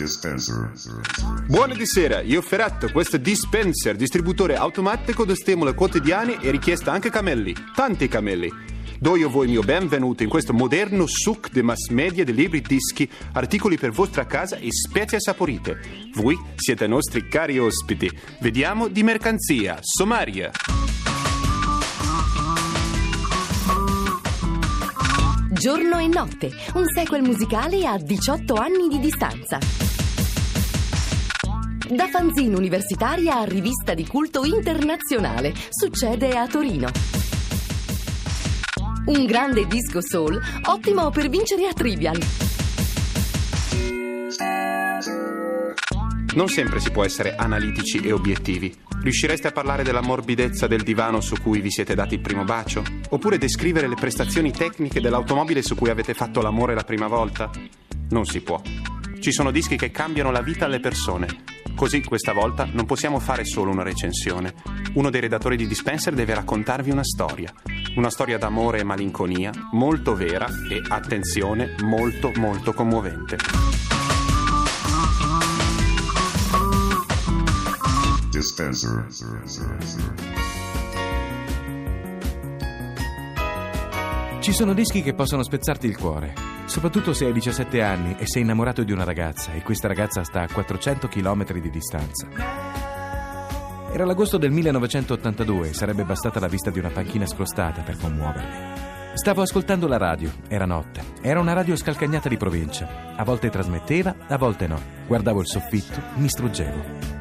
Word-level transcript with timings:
Dispenser. 0.00 0.72
Buonasera, 1.46 2.22
io 2.22 2.40
Ferratto, 2.40 2.90
questo 2.90 3.16
è 3.16 3.20
Dispenser, 3.20 3.96
distributore 3.96 4.56
automatico 4.56 5.26
di 5.26 5.34
stimoli 5.34 5.74
quotidiani 5.74 6.38
e 6.40 6.50
richiesta 6.50 6.90
anche 6.90 7.10
camelli, 7.10 7.54
tanti 7.74 8.08
camelli. 8.08 8.50
Do 8.98 9.16
io 9.16 9.28
voi 9.28 9.44
il 9.44 9.50
mio 9.50 9.62
benvenuto 9.62 10.22
in 10.22 10.30
questo 10.30 10.54
moderno 10.54 11.04
suc 11.06 11.50
di 11.50 11.60
mass 11.60 11.88
media 11.88 12.24
di 12.24 12.32
libri, 12.32 12.62
dischi, 12.62 13.06
articoli 13.32 13.76
per 13.76 13.90
vostra 13.90 14.24
casa 14.24 14.56
e 14.56 14.68
spezie 14.72 15.20
saporite. 15.20 15.78
Voi 16.14 16.38
siete 16.54 16.86
nostri 16.86 17.28
cari 17.28 17.58
ospiti. 17.58 18.10
Vediamo 18.40 18.88
di 18.88 19.02
mercanzia, 19.02 19.80
sommaria. 19.82 20.50
Giorno 25.52 25.98
e 25.98 26.06
notte, 26.06 26.50
un 26.72 26.86
sequel 26.86 27.20
musicale 27.20 27.86
a 27.86 27.98
18 27.98 28.54
anni 28.54 28.88
di 28.88 28.98
distanza. 28.98 29.89
Da 31.90 32.06
fanzine 32.06 32.54
universitaria 32.54 33.40
a 33.40 33.44
rivista 33.44 33.94
di 33.94 34.06
culto 34.06 34.44
internazionale, 34.44 35.52
succede 35.70 36.38
a 36.38 36.46
Torino. 36.46 36.88
Un 39.06 39.24
grande 39.26 39.66
disco 39.66 40.00
soul, 40.00 40.40
ottimo 40.66 41.10
per 41.10 41.28
vincere 41.28 41.66
a 41.66 41.72
Trivial. 41.72 42.16
Non 46.34 46.46
sempre 46.46 46.78
si 46.78 46.92
può 46.92 47.04
essere 47.04 47.34
analitici 47.34 47.98
e 47.98 48.12
obiettivi. 48.12 48.72
Riuscireste 49.02 49.48
a 49.48 49.52
parlare 49.52 49.82
della 49.82 50.00
morbidezza 50.00 50.68
del 50.68 50.82
divano 50.82 51.20
su 51.20 51.34
cui 51.42 51.60
vi 51.60 51.72
siete 51.72 51.96
dati 51.96 52.14
il 52.14 52.20
primo 52.20 52.44
bacio? 52.44 52.84
Oppure 53.08 53.36
descrivere 53.36 53.88
le 53.88 53.96
prestazioni 53.96 54.52
tecniche 54.52 55.00
dell'automobile 55.00 55.60
su 55.60 55.74
cui 55.74 55.90
avete 55.90 56.14
fatto 56.14 56.40
l'amore 56.40 56.74
la 56.74 56.84
prima 56.84 57.08
volta? 57.08 57.50
Non 58.10 58.26
si 58.26 58.40
può. 58.42 58.62
Ci 59.20 59.32
sono 59.32 59.50
dischi 59.50 59.76
che 59.76 59.90
cambiano 59.90 60.30
la 60.30 60.40
vita 60.40 60.64
alle 60.64 60.80
persone. 60.80 61.44
Così 61.74 62.02
questa 62.02 62.32
volta 62.32 62.66
non 62.72 62.86
possiamo 62.86 63.20
fare 63.20 63.44
solo 63.44 63.70
una 63.70 63.82
recensione. 63.82 64.54
Uno 64.94 65.10
dei 65.10 65.20
redattori 65.20 65.56
di 65.56 65.66
Dispenser 65.66 66.14
deve 66.14 66.34
raccontarvi 66.34 66.90
una 66.90 67.04
storia. 67.04 67.52
Una 67.96 68.08
storia 68.08 68.38
d'amore 68.38 68.80
e 68.80 68.84
malinconia, 68.84 69.52
molto 69.72 70.14
vera 70.14 70.46
e, 70.70 70.80
attenzione, 70.88 71.74
molto 71.82 72.32
molto 72.36 72.72
commovente. 72.72 73.36
Dispenser. 78.30 79.06
Ci 84.40 84.54
sono 84.54 84.72
dischi 84.72 85.02
che 85.02 85.12
possono 85.12 85.42
spezzarti 85.42 85.86
il 85.86 85.98
cuore, 85.98 86.32
soprattutto 86.64 87.12
se 87.12 87.26
hai 87.26 87.32
17 87.32 87.82
anni 87.82 88.16
e 88.18 88.26
sei 88.26 88.40
innamorato 88.40 88.82
di 88.82 88.90
una 88.90 89.04
ragazza 89.04 89.52
e 89.52 89.60
questa 89.60 89.86
ragazza 89.86 90.24
sta 90.24 90.40
a 90.40 90.48
400 90.50 91.08
km 91.08 91.52
di 91.60 91.68
distanza. 91.68 92.26
Era 93.92 94.06
l'agosto 94.06 94.38
del 94.38 94.50
1982 94.50 95.68
e 95.68 95.74
sarebbe 95.74 96.04
bastata 96.04 96.40
la 96.40 96.48
vista 96.48 96.70
di 96.70 96.78
una 96.78 96.88
panchina 96.88 97.26
scrostata 97.26 97.82
per 97.82 97.98
commuovermi. 97.98 99.12
Stavo 99.12 99.42
ascoltando 99.42 99.86
la 99.86 99.98
radio, 99.98 100.32
era 100.48 100.64
notte. 100.64 101.02
Era 101.20 101.38
una 101.38 101.52
radio 101.52 101.76
scalcagnata 101.76 102.30
di 102.30 102.38
provincia. 102.38 103.14
A 103.16 103.24
volte 103.24 103.50
trasmetteva, 103.50 104.14
a 104.26 104.38
volte 104.38 104.66
no. 104.66 104.80
Guardavo 105.06 105.40
il 105.40 105.48
soffitto, 105.48 106.00
mi 106.14 106.30
struggevo. 106.30 107.19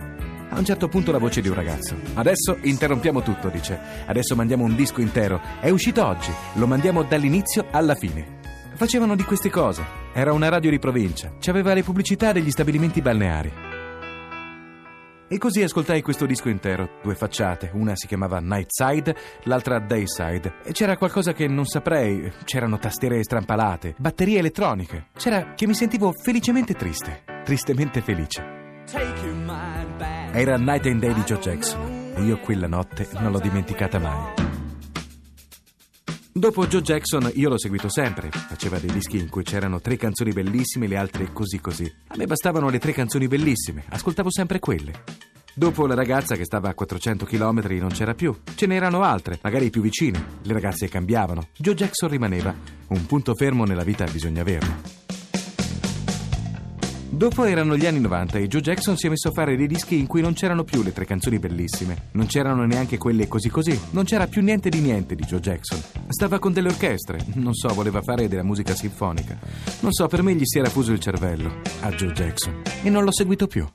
A 0.52 0.58
un 0.58 0.66
certo 0.66 0.88
punto 0.88 1.12
la 1.12 1.20
voce 1.20 1.42
di 1.42 1.48
un 1.48 1.54
ragazzo. 1.54 1.96
Adesso 2.16 2.58
interrompiamo 2.62 3.22
tutto, 3.22 3.50
dice. 3.50 3.80
Adesso 4.06 4.36
mandiamo 4.36 4.64
un 4.64 4.76
disco 4.76 5.00
intero. 5.00 5.40
È 5.60 5.70
uscito 5.70 6.06
oggi. 6.06 6.32
Lo 6.54 6.66
mandiamo 6.66 7.04
dall'inizio 7.04 7.68
alla 7.72 7.96
fine. 7.96 8.38
Facevano 8.74 9.16
di 9.16 9.24
queste 9.24 9.50
cose. 9.50 9.84
Era 10.14 10.34
una 10.34 10.50
radio 10.50 10.72
di 10.72 10.80
provincia. 10.80 11.34
C'aveva 11.40 11.74
le 11.74 11.84
pubblicità 11.84 12.32
degli 12.32 12.50
stabilimenti 12.50 13.02
balneari. 13.02 13.52
E 15.32 15.38
così 15.38 15.62
ascoltai 15.62 16.02
questo 16.02 16.26
disco 16.26 16.50
intero, 16.50 16.90
due 17.04 17.14
facciate, 17.14 17.70
una 17.74 17.96
si 17.96 18.08
chiamava 18.08 18.40
Nightside, 18.40 19.16
l'altra 19.44 19.78
Dayside, 19.78 20.56
e 20.64 20.72
c'era 20.72 20.98
qualcosa 20.98 21.34
che 21.34 21.48
non 21.48 21.68
saprei, 21.68 22.32
c'erano 22.46 22.80
tastiere 22.80 23.22
strampalate, 23.22 23.94
batterie 24.00 24.40
elettroniche, 24.40 25.10
c'era 25.16 25.54
che 25.54 25.68
mi 25.68 25.76
sentivo 25.76 26.14
felicemente 26.14 26.74
triste, 26.74 27.26
tristemente 27.44 28.02
felice. 28.02 28.59
Era 30.40 30.56
Night 30.56 30.86
and 30.86 31.02
Day 31.02 31.14
di 31.14 31.24
Joe 31.24 31.38
Jackson 31.38 32.14
e 32.16 32.24
io 32.24 32.40
quella 32.40 32.66
notte 32.66 33.10
non 33.20 33.34
l'ho 33.34 33.42
dimenticata 33.42 34.00
mai. 34.00 34.36
Dopo 36.32 36.66
Joe 36.66 36.82
Jackson 36.82 37.30
io 37.34 37.50
l'ho 37.50 37.60
seguito 37.60 37.90
sempre. 37.90 38.30
Faceva 38.32 38.80
dei 38.80 38.90
dischi 38.90 39.18
in 39.18 39.28
cui 39.28 39.44
c'erano 39.44 39.82
tre 39.82 39.98
canzoni 39.98 40.32
bellissime 40.32 40.86
e 40.86 40.88
le 40.88 40.96
altre 40.96 41.34
così 41.34 41.60
così. 41.60 41.94
A 42.08 42.16
me 42.16 42.26
bastavano 42.26 42.70
le 42.70 42.80
tre 42.80 42.94
canzoni 42.94 43.28
bellissime, 43.28 43.84
ascoltavo 43.90 44.32
sempre 44.32 44.60
quelle. 44.60 45.04
Dopo 45.54 45.86
la 45.86 45.94
ragazza 45.94 46.38
che 46.38 46.46
stava 46.46 46.70
a 46.70 46.74
400 46.74 47.26
km 47.26 47.62
non 47.78 47.90
c'era 47.90 48.14
più. 48.14 48.34
Ce 48.56 48.66
n'erano 48.66 49.02
altre, 49.02 49.40
magari 49.42 49.70
più 49.70 49.82
vicine. 49.82 50.24
Le 50.44 50.54
ragazze 50.54 50.88
cambiavano. 50.88 51.50
Joe 51.58 51.76
Jackson 51.76 52.08
rimaneva. 52.08 52.56
Un 52.88 53.06
punto 53.06 53.36
fermo 53.36 53.66
nella 53.66 53.84
vita 53.84 54.06
bisogna 54.06 54.40
averlo. 54.40 54.99
Dopo 57.12 57.44
erano 57.44 57.76
gli 57.76 57.88
anni 57.88 58.00
90 58.00 58.38
e 58.38 58.48
Joe 58.48 58.62
Jackson 58.62 58.96
si 58.96 59.08
è 59.08 59.10
messo 59.10 59.30
a 59.30 59.32
fare 59.32 59.58
dei 59.58 59.66
dischi 59.66 59.98
in 59.98 60.06
cui 60.06 60.22
non 60.22 60.34
c'erano 60.34 60.64
più 60.64 60.84
le 60.84 60.94
tre 60.94 61.06
canzoni 61.06 61.40
bellissime, 61.40 62.10
non 62.12 62.28
c'erano 62.28 62.66
neanche 62.66 63.00
quelle 63.00 63.28
così 63.28 63.50
così, 63.50 63.78
non 63.92 64.04
c'era 64.04 64.28
più 64.28 64.44
niente 64.44 64.70
di 64.70 64.80
niente 64.80 65.16
di 65.16 65.24
Joe 65.24 65.40
Jackson. 65.40 65.82
Stava 66.08 66.38
con 66.38 66.54
delle 66.54 66.70
orchestre, 66.70 67.20
non 67.34 67.56
so, 67.56 67.74
voleva 67.74 68.04
fare 68.04 68.28
della 68.28 68.44
musica 68.44 68.76
sinfonica. 68.76 69.40
Non 69.80 69.92
so, 69.92 70.06
per 70.08 70.22
me 70.22 70.36
gli 70.36 70.46
si 70.46 70.60
era 70.60 70.70
fuso 70.70 70.92
il 70.92 71.00
cervello 71.00 71.62
a 71.82 71.90
Joe 71.90 72.12
Jackson 72.12 72.62
e 72.84 72.90
non 72.92 73.04
l'ho 73.04 73.12
seguito 73.12 73.48
più. 73.48 73.68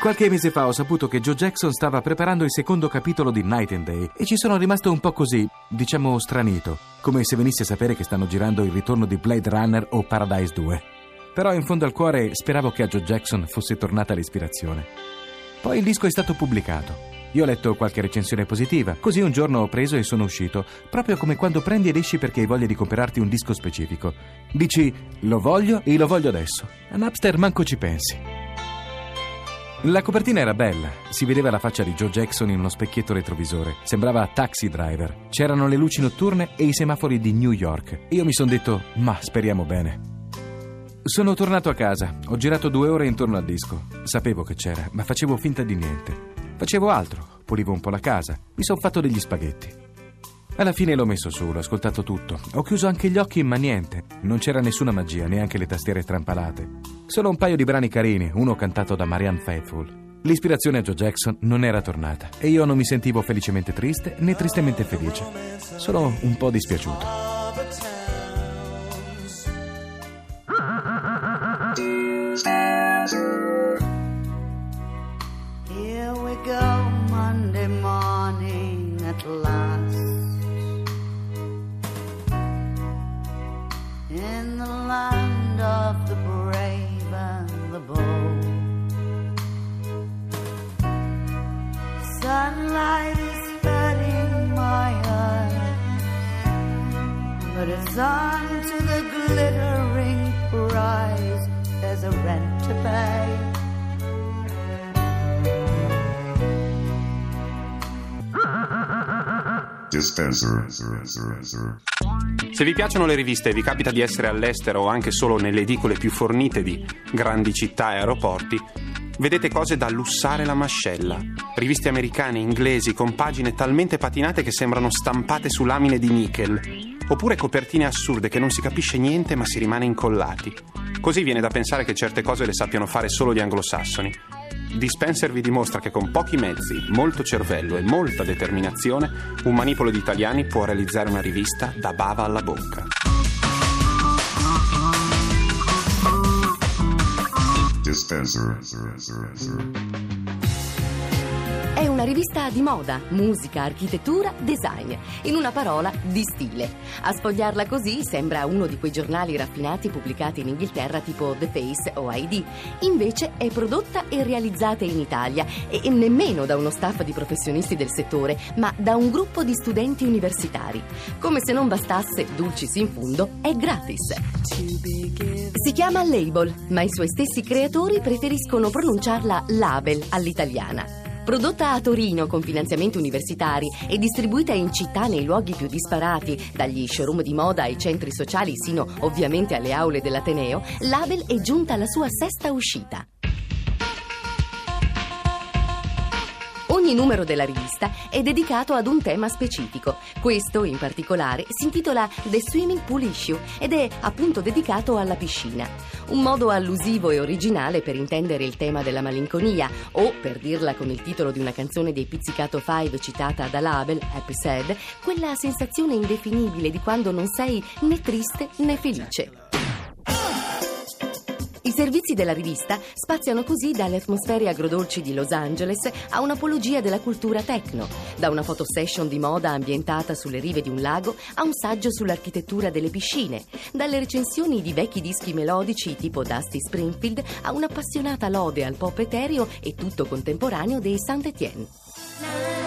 Qualche 0.00 0.30
mese 0.30 0.50
fa 0.50 0.66
ho 0.66 0.72
saputo 0.72 1.08
che 1.08 1.20
Joe 1.20 1.34
Jackson 1.34 1.72
stava 1.72 2.00
preparando 2.00 2.44
il 2.44 2.52
secondo 2.52 2.88
capitolo 2.88 3.30
di 3.30 3.42
Night 3.42 3.72
and 3.72 3.84
Day 3.84 4.10
e 4.16 4.24
ci 4.24 4.38
sono 4.38 4.56
rimasto 4.56 4.90
un 4.90 4.98
po' 4.98 5.12
così, 5.12 5.46
diciamo 5.68 6.18
stranito, 6.18 6.78
come 7.02 7.22
se 7.22 7.36
venisse 7.36 7.64
a 7.64 7.66
sapere 7.66 7.94
che 7.94 8.04
stanno 8.04 8.26
girando 8.26 8.62
il 8.62 8.72
ritorno 8.72 9.04
di 9.04 9.18
Blade 9.18 9.50
Runner 9.50 9.86
o 9.90 10.02
Paradise 10.04 10.54
2. 10.54 10.96
Però 11.38 11.54
in 11.54 11.62
fondo 11.62 11.84
al 11.84 11.92
cuore 11.92 12.30
speravo 12.32 12.72
che 12.72 12.82
a 12.82 12.88
Joe 12.88 13.04
Jackson 13.04 13.46
fosse 13.46 13.76
tornata 13.76 14.12
l'ispirazione. 14.12 14.84
Poi 15.62 15.78
il 15.78 15.84
disco 15.84 16.06
è 16.06 16.10
stato 16.10 16.34
pubblicato. 16.34 16.92
Io 17.30 17.44
ho 17.44 17.46
letto 17.46 17.76
qualche 17.76 18.00
recensione 18.00 18.44
positiva, 18.44 18.96
così 18.98 19.20
un 19.20 19.30
giorno 19.30 19.60
ho 19.60 19.68
preso 19.68 19.94
e 19.94 20.02
sono 20.02 20.24
uscito, 20.24 20.64
proprio 20.90 21.16
come 21.16 21.36
quando 21.36 21.60
prendi 21.60 21.90
ed 21.90 21.96
esci 21.96 22.18
perché 22.18 22.40
hai 22.40 22.46
voglia 22.46 22.66
di 22.66 22.74
comprarti 22.74 23.20
un 23.20 23.28
disco 23.28 23.52
specifico. 23.52 24.12
Dici, 24.50 24.92
lo 25.20 25.38
voglio 25.38 25.80
e 25.84 25.96
lo 25.96 26.08
voglio 26.08 26.28
adesso. 26.30 26.66
A 26.90 26.96
Napster 26.96 27.38
manco 27.38 27.62
ci 27.62 27.76
pensi. 27.76 28.18
La 29.82 30.02
copertina 30.02 30.40
era 30.40 30.54
bella, 30.54 30.90
si 31.10 31.24
vedeva 31.24 31.52
la 31.52 31.60
faccia 31.60 31.84
di 31.84 31.92
Joe 31.92 32.10
Jackson 32.10 32.50
in 32.50 32.58
uno 32.58 32.68
specchietto 32.68 33.12
retrovisore. 33.12 33.76
Sembrava 33.84 34.26
Taxi 34.26 34.68
Driver. 34.68 35.28
C'erano 35.28 35.68
le 35.68 35.76
luci 35.76 36.00
notturne 36.00 36.56
e 36.56 36.64
i 36.64 36.72
semafori 36.72 37.20
di 37.20 37.32
New 37.32 37.52
York. 37.52 38.06
Io 38.08 38.24
mi 38.24 38.32
sono 38.32 38.50
detto, 38.50 38.82
ma 38.94 39.16
speriamo 39.20 39.64
bene. 39.64 40.17
Sono 41.02 41.34
tornato 41.34 41.70
a 41.70 41.74
casa, 41.74 42.18
ho 42.26 42.36
girato 42.36 42.68
due 42.68 42.88
ore 42.88 43.06
intorno 43.06 43.36
al 43.36 43.44
disco. 43.44 43.84
Sapevo 44.04 44.42
che 44.42 44.54
c'era, 44.54 44.88
ma 44.92 45.04
facevo 45.04 45.36
finta 45.36 45.62
di 45.62 45.74
niente. 45.74 46.14
Facevo 46.56 46.90
altro, 46.90 47.40
pulivo 47.44 47.72
un 47.72 47.80
po' 47.80 47.90
la 47.90 48.00
casa, 48.00 48.38
mi 48.54 48.64
sono 48.64 48.78
fatto 48.78 49.00
degli 49.00 49.18
spaghetti. 49.18 49.86
Alla 50.56 50.72
fine 50.72 50.96
l'ho 50.96 51.06
messo 51.06 51.30
su, 51.30 51.52
l'ho 51.52 51.60
ascoltato 51.60 52.02
tutto. 52.02 52.38
Ho 52.54 52.62
chiuso 52.62 52.88
anche 52.88 53.08
gli 53.10 53.16
occhi, 53.16 53.44
ma 53.44 53.56
niente. 53.56 54.04
Non 54.22 54.38
c'era 54.38 54.60
nessuna 54.60 54.90
magia, 54.90 55.28
neanche 55.28 55.56
le 55.56 55.66
tastiere 55.66 56.02
strampalate. 56.02 56.68
Solo 57.06 57.30
un 57.30 57.36
paio 57.36 57.54
di 57.54 57.64
brani 57.64 57.88
carini, 57.88 58.30
uno 58.34 58.56
cantato 58.56 58.96
da 58.96 59.04
Marianne 59.04 59.38
Faithfull. 59.38 60.06
L'ispirazione 60.22 60.78
a 60.78 60.82
Joe 60.82 60.96
Jackson 60.96 61.38
non 61.42 61.64
era 61.64 61.80
tornata 61.80 62.28
e 62.40 62.48
io 62.48 62.64
non 62.64 62.76
mi 62.76 62.84
sentivo 62.84 63.22
felicemente 63.22 63.72
triste 63.72 64.16
né 64.18 64.34
tristemente 64.34 64.82
felice. 64.82 65.24
Solo 65.76 66.12
un 66.22 66.36
po' 66.36 66.50
dispiaciuto. 66.50 67.27
Sunlight 92.28 93.18
is 93.30 93.42
hurting 93.64 94.50
my 94.54 94.90
eyes, 95.24 95.76
but 97.54 97.66
it's 97.74 97.96
on 97.96 98.46
to 98.68 98.76
the 98.90 99.00
glittering 99.12 100.22
prize. 100.50 101.44
There's 101.80 102.02
a 102.04 102.12
rent 102.26 102.64
to 102.66 102.74
pay. 102.84 103.48
dispenser, 109.90 110.66
Se 112.50 112.64
vi 112.64 112.74
piacciono 112.74 113.06
le 113.06 113.14
riviste 113.14 113.48
e 113.48 113.54
vi 113.54 113.62
capita 113.62 113.90
di 113.90 114.00
essere 114.02 114.28
all'estero 114.28 114.82
o 114.82 114.86
anche 114.86 115.10
solo 115.10 115.38
nelle 115.38 115.62
edicole 115.62 115.94
più 115.94 116.10
fornite 116.10 116.62
di 116.62 116.84
grandi 117.10 117.54
città 117.54 117.94
e 117.94 117.98
aeroporti, 117.98 118.60
vedete 119.18 119.48
cose 119.48 119.76
da 119.76 119.88
lussare 119.88 120.44
la 120.44 120.54
mascella. 120.54 121.18
Riviste 121.56 121.88
americane, 121.88 122.38
inglesi, 122.38 122.94
con 122.94 123.14
pagine 123.14 123.54
talmente 123.54 123.98
patinate 123.98 124.42
che 124.42 124.52
sembrano 124.52 124.90
stampate 124.90 125.50
su 125.50 125.64
lamine 125.64 125.98
di 125.98 126.08
nickel. 126.08 126.96
Oppure 127.08 127.36
copertine 127.36 127.86
assurde 127.86 128.28
che 128.28 128.38
non 128.38 128.50
si 128.50 128.60
capisce 128.60 128.98
niente 128.98 129.34
ma 129.34 129.44
si 129.44 129.58
rimane 129.58 129.84
incollati. 129.84 130.54
Così 131.00 131.22
viene 131.22 131.40
da 131.40 131.48
pensare 131.48 131.84
che 131.84 131.94
certe 131.94 132.22
cose 132.22 132.44
le 132.44 132.52
sappiano 132.52 132.86
fare 132.86 133.08
solo 133.08 133.32
gli 133.32 133.40
anglosassoni. 133.40 134.12
Dispenser 134.76 135.32
vi 135.32 135.40
dimostra 135.40 135.80
che 135.80 135.90
con 135.90 136.10
pochi 136.10 136.36
mezzi, 136.36 136.86
molto 136.88 137.22
cervello 137.22 137.76
e 137.76 137.82
molta 137.82 138.22
determinazione, 138.22 139.10
un 139.44 139.54
manipolo 139.54 139.90
di 139.90 139.98
italiani 139.98 140.44
può 140.44 140.64
realizzare 140.64 141.08
una 141.10 141.20
rivista 141.20 141.72
da 141.76 141.92
bava 141.92 142.24
alla 142.24 142.42
bocca. 142.42 142.97
Dispenser, 147.98 148.58
È 148.60 150.17
una 151.98 152.06
rivista 152.06 152.48
di 152.48 152.62
moda, 152.62 153.00
musica, 153.08 153.64
architettura, 153.64 154.32
design. 154.38 154.92
In 155.22 155.34
una 155.34 155.50
parola, 155.50 155.92
di 156.04 156.22
stile. 156.22 156.70
A 157.00 157.12
sfogliarla 157.12 157.66
così 157.66 158.04
sembra 158.04 158.46
uno 158.46 158.66
di 158.66 158.78
quei 158.78 158.92
giornali 158.92 159.36
raffinati 159.36 159.88
pubblicati 159.88 160.38
in 160.40 160.46
Inghilterra 160.46 161.00
tipo 161.00 161.34
The 161.36 161.48
Face 161.48 161.90
o 161.96 162.08
ID. 162.12 162.44
Invece 162.82 163.32
è 163.36 163.48
prodotta 163.48 164.04
e 164.08 164.22
realizzata 164.22 164.84
in 164.84 165.00
Italia 165.00 165.44
e 165.68 165.90
nemmeno 165.90 166.46
da 166.46 166.56
uno 166.56 166.70
staff 166.70 167.02
di 167.02 167.10
professionisti 167.10 167.74
del 167.74 167.90
settore, 167.90 168.38
ma 168.58 168.72
da 168.76 168.94
un 168.94 169.10
gruppo 169.10 169.42
di 169.42 169.54
studenti 169.54 170.04
universitari. 170.04 170.80
Come 171.18 171.40
se 171.42 171.52
non 171.52 171.66
bastasse, 171.66 172.26
dulcis 172.36 172.76
in 172.76 172.92
fundo, 172.92 173.28
è 173.40 173.52
gratis. 173.54 174.14
Si 175.52 175.72
chiama 175.72 176.04
Label, 176.04 176.54
ma 176.68 176.82
i 176.82 176.92
suoi 176.92 177.08
stessi 177.08 177.42
creatori 177.42 178.00
preferiscono 178.00 178.70
pronunciarla 178.70 179.46
Label 179.48 180.00
all'italiana. 180.10 181.07
Prodotta 181.28 181.72
a 181.72 181.80
Torino 181.82 182.26
con 182.26 182.40
finanziamenti 182.40 182.96
universitari 182.96 183.66
e 183.86 183.98
distribuita 183.98 184.54
in 184.54 184.72
città 184.72 185.08
nei 185.08 185.24
luoghi 185.24 185.52
più 185.52 185.66
disparati, 185.66 186.52
dagli 186.54 186.86
showroom 186.86 187.20
di 187.20 187.34
moda 187.34 187.64
ai 187.64 187.76
centri 187.76 188.10
sociali 188.10 188.54
sino 188.56 188.86
ovviamente 189.00 189.54
alle 189.54 189.74
aule 189.74 190.00
dell'Ateneo, 190.00 190.62
Label 190.78 191.26
è 191.26 191.38
giunta 191.42 191.74
alla 191.74 191.84
sua 191.84 192.06
sesta 192.08 192.50
uscita. 192.50 193.06
Ogni 196.88 196.96
numero 196.96 197.22
della 197.22 197.44
rivista 197.44 197.92
è 198.08 198.22
dedicato 198.22 198.72
ad 198.72 198.86
un 198.86 199.02
tema 199.02 199.28
specifico. 199.28 199.98
Questo, 200.22 200.64
in 200.64 200.78
particolare, 200.78 201.44
si 201.50 201.64
intitola 201.64 202.08
The 202.22 202.40
Swimming 202.40 202.80
Pool 202.80 203.02
Issue 203.02 203.38
ed 203.58 203.74
è 203.74 203.86
appunto 204.00 204.40
dedicato 204.40 204.96
alla 204.96 205.14
piscina. 205.14 205.68
Un 206.08 206.22
modo 206.22 206.48
allusivo 206.48 207.10
e 207.10 207.20
originale 207.20 207.82
per 207.82 207.94
intendere 207.94 208.44
il 208.44 208.56
tema 208.56 208.82
della 208.82 209.02
malinconia 209.02 209.70
o, 209.92 210.14
per 210.18 210.38
dirla 210.38 210.74
con 210.74 210.88
il 210.88 211.02
titolo 211.02 211.30
di 211.30 211.40
una 211.40 211.52
canzone 211.52 211.92
dei 211.92 212.06
Pizzicato 212.06 212.58
5 212.58 212.98
citata 212.98 213.48
da 213.48 213.60
Label, 213.60 214.00
Happy 214.14 214.32
Sad, 214.32 214.74
quella 215.04 215.34
sensazione 215.34 215.92
indefinibile 215.92 216.70
di 216.70 216.80
quando 216.80 217.10
non 217.10 217.26
sei 217.26 217.62
né 217.80 218.00
triste 218.00 218.48
né 218.60 218.78
felice. 218.78 219.47
I 221.68 221.70
servizi 221.70 222.14
della 222.14 222.32
rivista 222.32 222.80
spaziano 222.94 223.44
così 223.44 223.72
dalle 223.72 223.96
atmosfere 223.96 224.48
agrodolci 224.48 225.02
di 225.02 225.12
Los 225.12 225.32
Angeles 225.32 225.90
a 226.08 226.22
un'apologia 226.22 226.80
della 226.80 226.98
cultura 226.98 227.42
techno, 227.42 227.86
da 228.16 228.30
una 228.30 228.42
fotosession 228.42 229.06
di 229.06 229.18
moda 229.18 229.50
ambientata 229.50 230.14
sulle 230.14 230.38
rive 230.38 230.62
di 230.62 230.70
un 230.70 230.80
lago 230.80 231.14
a 231.34 231.42
un 231.42 231.52
saggio 231.52 231.92
sull'architettura 231.92 232.70
delle 232.70 232.88
piscine, 232.88 233.44
dalle 233.70 233.98
recensioni 233.98 234.62
di 234.62 234.72
vecchi 234.72 235.02
dischi 235.02 235.34
melodici 235.34 235.94
tipo 235.94 236.22
Dusty 236.22 236.58
Springfield 236.58 237.22
a 237.42 237.52
un'appassionata 237.52 238.30
lode 238.30 238.64
al 238.64 238.74
pop 238.74 238.98
etereo 238.98 239.46
e 239.60 239.74
tutto 239.74 240.06
contemporaneo 240.06 240.80
dei 240.80 240.96
Saint-Étienne. 240.98 242.57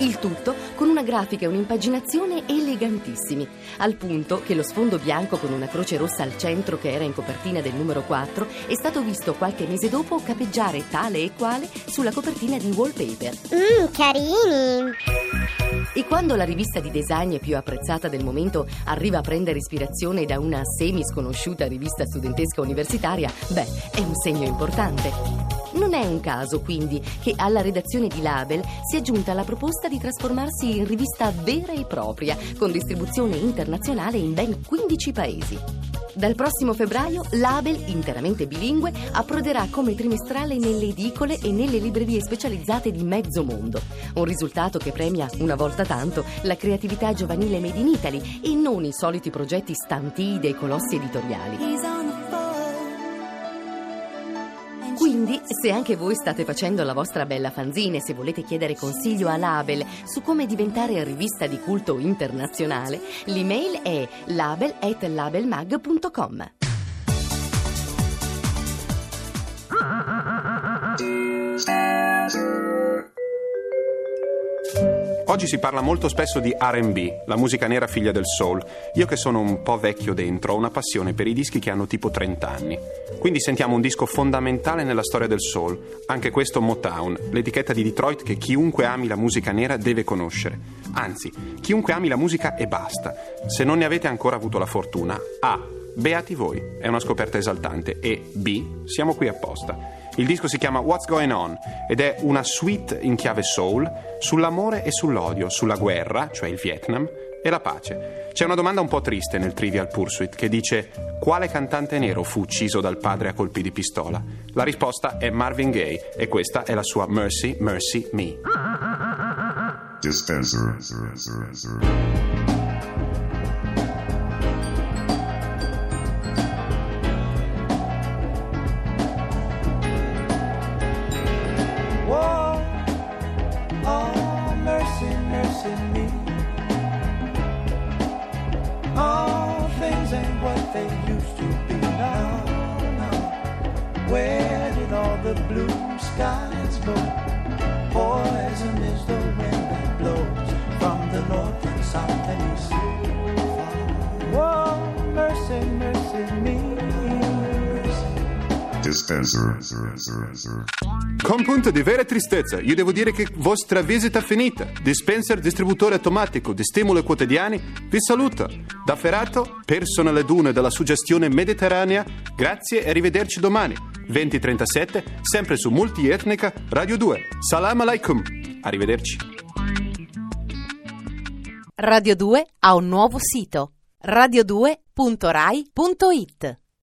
Il 0.00 0.18
tutto 0.18 0.54
con 0.76 0.88
una 0.88 1.02
grafica 1.02 1.44
e 1.44 1.48
un'impaginazione 1.48 2.44
elegantissimi, 2.46 3.46
al 3.78 3.96
punto 3.96 4.40
che 4.42 4.54
lo 4.54 4.62
sfondo 4.62 4.98
bianco 4.98 5.36
con 5.36 5.52
una 5.52 5.68
croce 5.68 5.98
rossa 5.98 6.22
al 6.22 6.38
centro 6.38 6.78
che 6.78 6.90
era 6.90 7.04
in 7.04 7.12
copertina 7.12 7.60
del 7.60 7.74
numero 7.74 8.02
4 8.02 8.46
è 8.66 8.74
stato 8.74 9.02
visto 9.02 9.34
qualche 9.34 9.66
mese 9.66 9.90
dopo 9.90 10.22
capeggiare 10.22 10.88
tale 10.88 11.22
e 11.22 11.32
quale 11.36 11.68
sulla 11.86 12.12
copertina 12.12 12.56
di 12.56 12.70
Wallpaper. 12.70 13.34
Mmm, 13.52 13.90
carini! 13.92 14.92
E 15.92 16.04
quando 16.06 16.34
la 16.34 16.44
rivista 16.44 16.80
di 16.80 16.90
design 16.90 17.36
più 17.36 17.56
apprezzata 17.56 18.08
del 18.08 18.24
momento 18.24 18.66
arriva 18.84 19.18
a 19.18 19.22
prendere 19.22 19.58
ispirazione 19.58 20.24
da 20.24 20.38
una 20.38 20.62
semi 20.64 21.04
sconosciuta 21.04 21.66
rivista 21.66 22.06
studentesca 22.06 22.62
universitaria, 22.62 23.30
beh, 23.48 23.66
è 23.92 24.00
un 24.00 24.14
segno 24.14 24.46
importante. 24.46 25.59
Non 25.90 26.02
è 26.02 26.06
un 26.06 26.20
caso, 26.20 26.60
quindi, 26.60 27.02
che 27.20 27.34
alla 27.36 27.62
redazione 27.62 28.06
di 28.06 28.22
Label 28.22 28.62
sia 28.88 29.00
giunta 29.00 29.32
la 29.32 29.42
proposta 29.42 29.88
di 29.88 29.98
trasformarsi 29.98 30.76
in 30.76 30.86
rivista 30.86 31.32
vera 31.42 31.72
e 31.72 31.84
propria, 31.84 32.38
con 32.56 32.70
distribuzione 32.70 33.34
internazionale 33.34 34.16
in 34.16 34.32
ben 34.32 34.64
15 34.64 35.10
paesi. 35.10 35.58
Dal 36.14 36.36
prossimo 36.36 36.74
febbraio 36.74 37.24
Label, 37.30 37.82
interamente 37.86 38.46
bilingue, 38.46 38.92
approderà 39.10 39.66
come 39.68 39.96
trimestrale 39.96 40.58
nelle 40.58 40.90
edicole 40.90 41.40
e 41.40 41.50
nelle 41.50 41.78
librerie 41.78 42.20
specializzate 42.22 42.92
di 42.92 43.02
mezzo 43.02 43.42
mondo. 43.42 43.80
Un 44.14 44.24
risultato 44.24 44.78
che 44.78 44.92
premia, 44.92 45.28
una 45.38 45.56
volta 45.56 45.84
tanto, 45.84 46.24
la 46.42 46.56
creatività 46.56 47.12
giovanile 47.14 47.58
made 47.58 47.78
in 47.78 47.88
Italy 47.88 48.40
e 48.44 48.54
non 48.54 48.84
i 48.84 48.92
soliti 48.92 49.30
progetti 49.30 49.74
stantii 49.74 50.38
dei 50.38 50.54
colossi 50.54 50.94
editoriali. 50.94 51.56
Quindi, 55.30 55.46
se 55.62 55.70
anche 55.70 55.94
voi 55.94 56.16
state 56.16 56.44
facendo 56.44 56.82
la 56.82 56.92
vostra 56.92 57.24
bella 57.24 57.50
fanzine, 57.50 58.00
se 58.00 58.14
volete 58.14 58.42
chiedere 58.42 58.74
consiglio 58.74 59.28
a 59.28 59.36
Label 59.36 59.86
su 60.04 60.22
come 60.22 60.44
diventare 60.44 61.04
rivista 61.04 61.46
di 61.46 61.60
culto 61.60 62.00
internazionale, 62.00 63.00
l'email 63.26 63.80
è 63.80 64.08
label@labelmag.com. 64.24 66.59
Oggi 75.30 75.46
si 75.46 75.58
parla 75.60 75.80
molto 75.80 76.08
spesso 76.08 76.40
di 76.40 76.52
RB, 76.58 77.22
la 77.26 77.36
musica 77.36 77.68
nera 77.68 77.86
figlia 77.86 78.10
del 78.10 78.26
soul. 78.26 78.60
Io 78.94 79.06
che 79.06 79.14
sono 79.14 79.38
un 79.38 79.62
po' 79.62 79.78
vecchio 79.78 80.12
dentro 80.12 80.54
ho 80.54 80.56
una 80.56 80.70
passione 80.70 81.12
per 81.12 81.28
i 81.28 81.32
dischi 81.32 81.60
che 81.60 81.70
hanno 81.70 81.86
tipo 81.86 82.10
30 82.10 82.48
anni. 82.48 82.76
Quindi 83.16 83.38
sentiamo 83.38 83.76
un 83.76 83.80
disco 83.80 84.06
fondamentale 84.06 84.82
nella 84.82 85.04
storia 85.04 85.28
del 85.28 85.40
soul, 85.40 86.00
anche 86.06 86.30
questo 86.30 86.60
Motown, 86.60 87.16
l'etichetta 87.30 87.72
di 87.72 87.84
Detroit 87.84 88.24
che 88.24 88.38
chiunque 88.38 88.86
ami 88.86 89.06
la 89.06 89.14
musica 89.14 89.52
nera 89.52 89.76
deve 89.76 90.02
conoscere. 90.02 90.58
Anzi, 90.94 91.30
chiunque 91.60 91.92
ami 91.92 92.08
la 92.08 92.16
musica 92.16 92.56
e 92.56 92.66
basta. 92.66 93.14
Se 93.46 93.62
non 93.62 93.78
ne 93.78 93.84
avete 93.84 94.08
ancora 94.08 94.34
avuto 94.34 94.58
la 94.58 94.66
fortuna, 94.66 95.16
A. 95.42 95.64
Beati 95.94 96.34
voi, 96.34 96.60
è 96.80 96.88
una 96.88 96.98
scoperta 96.98 97.38
esaltante 97.38 98.00
e 98.00 98.20
B. 98.32 98.84
Siamo 98.84 99.14
qui 99.14 99.28
apposta. 99.28 99.99
Il 100.16 100.26
disco 100.26 100.48
si 100.48 100.58
chiama 100.58 100.80
What's 100.80 101.06
Going 101.06 101.32
On 101.32 101.56
ed 101.88 102.00
è 102.00 102.16
una 102.20 102.42
suite 102.42 102.98
in 103.00 103.16
chiave 103.16 103.42
soul 103.42 103.90
sull'amore 104.18 104.84
e 104.84 104.90
sull'odio, 104.90 105.48
sulla 105.48 105.76
guerra, 105.76 106.30
cioè 106.30 106.48
il 106.48 106.58
Vietnam, 106.62 107.08
e 107.42 107.50
la 107.50 107.60
pace. 107.60 108.28
C'è 108.32 108.44
una 108.44 108.54
domanda 108.54 108.80
un 108.80 108.88
po' 108.88 109.00
triste 109.00 109.38
nel 109.38 109.54
Trivial 109.54 109.88
Pursuit 109.88 110.34
che 110.34 110.48
dice 110.48 110.90
quale 111.20 111.48
cantante 111.48 111.98
nero 111.98 112.22
fu 112.22 112.40
ucciso 112.40 112.80
dal 112.80 112.98
padre 112.98 113.28
a 113.28 113.34
colpi 113.34 113.62
di 113.62 113.72
pistola? 113.72 114.22
La 114.52 114.62
risposta 114.62 115.18
è 115.18 115.30
Marvin 115.30 115.70
Gaye 115.70 116.12
e 116.16 116.28
questa 116.28 116.64
è 116.64 116.74
la 116.74 116.82
sua 116.82 117.06
Mercy, 117.08 117.56
Mercy 117.58 118.08
Me. 118.12 118.38
dispenser, 120.00 120.76
Con 161.22 161.44
punto 161.44 161.70
di 161.70 161.82
vera 161.82 162.04
tristezza, 162.04 162.60
io 162.60 162.74
devo 162.74 162.92
dire 162.92 163.12
che 163.12 163.28
vostra 163.36 163.82
visita 163.82 164.18
è 164.18 164.22
finita. 164.22 164.66
Dispenser, 164.82 165.38
distributore 165.40 165.94
automatico 165.94 166.52
di 166.52 166.64
stimoli 166.64 167.02
quotidiani, 167.02 167.60
vi 167.88 168.00
saluta. 168.00 168.48
Da 168.84 168.96
Ferrato, 168.96 169.60
personale 169.64 170.24
dune 170.24 170.52
della 170.52 170.70
suggestione 170.70 171.28
mediterranea, 171.28 172.04
grazie 172.34 172.84
e 172.84 172.90
arrivederci 172.90 173.40
domani. 173.40 173.89
2037, 174.10 175.04
sempre 175.22 175.56
su 175.56 175.70
Multietnica 175.70 176.52
Radio 176.68 176.96
2. 176.96 177.28
Salam 177.40 177.80
alaikum. 177.80 178.22
Arrivederci. 178.62 179.16
Radio 181.76 182.14
2 182.14 182.46
ha 182.58 182.74
un 182.74 182.88
nuovo 182.88 183.16
sito 183.18 183.72
radio2.rai.it 184.04 186.59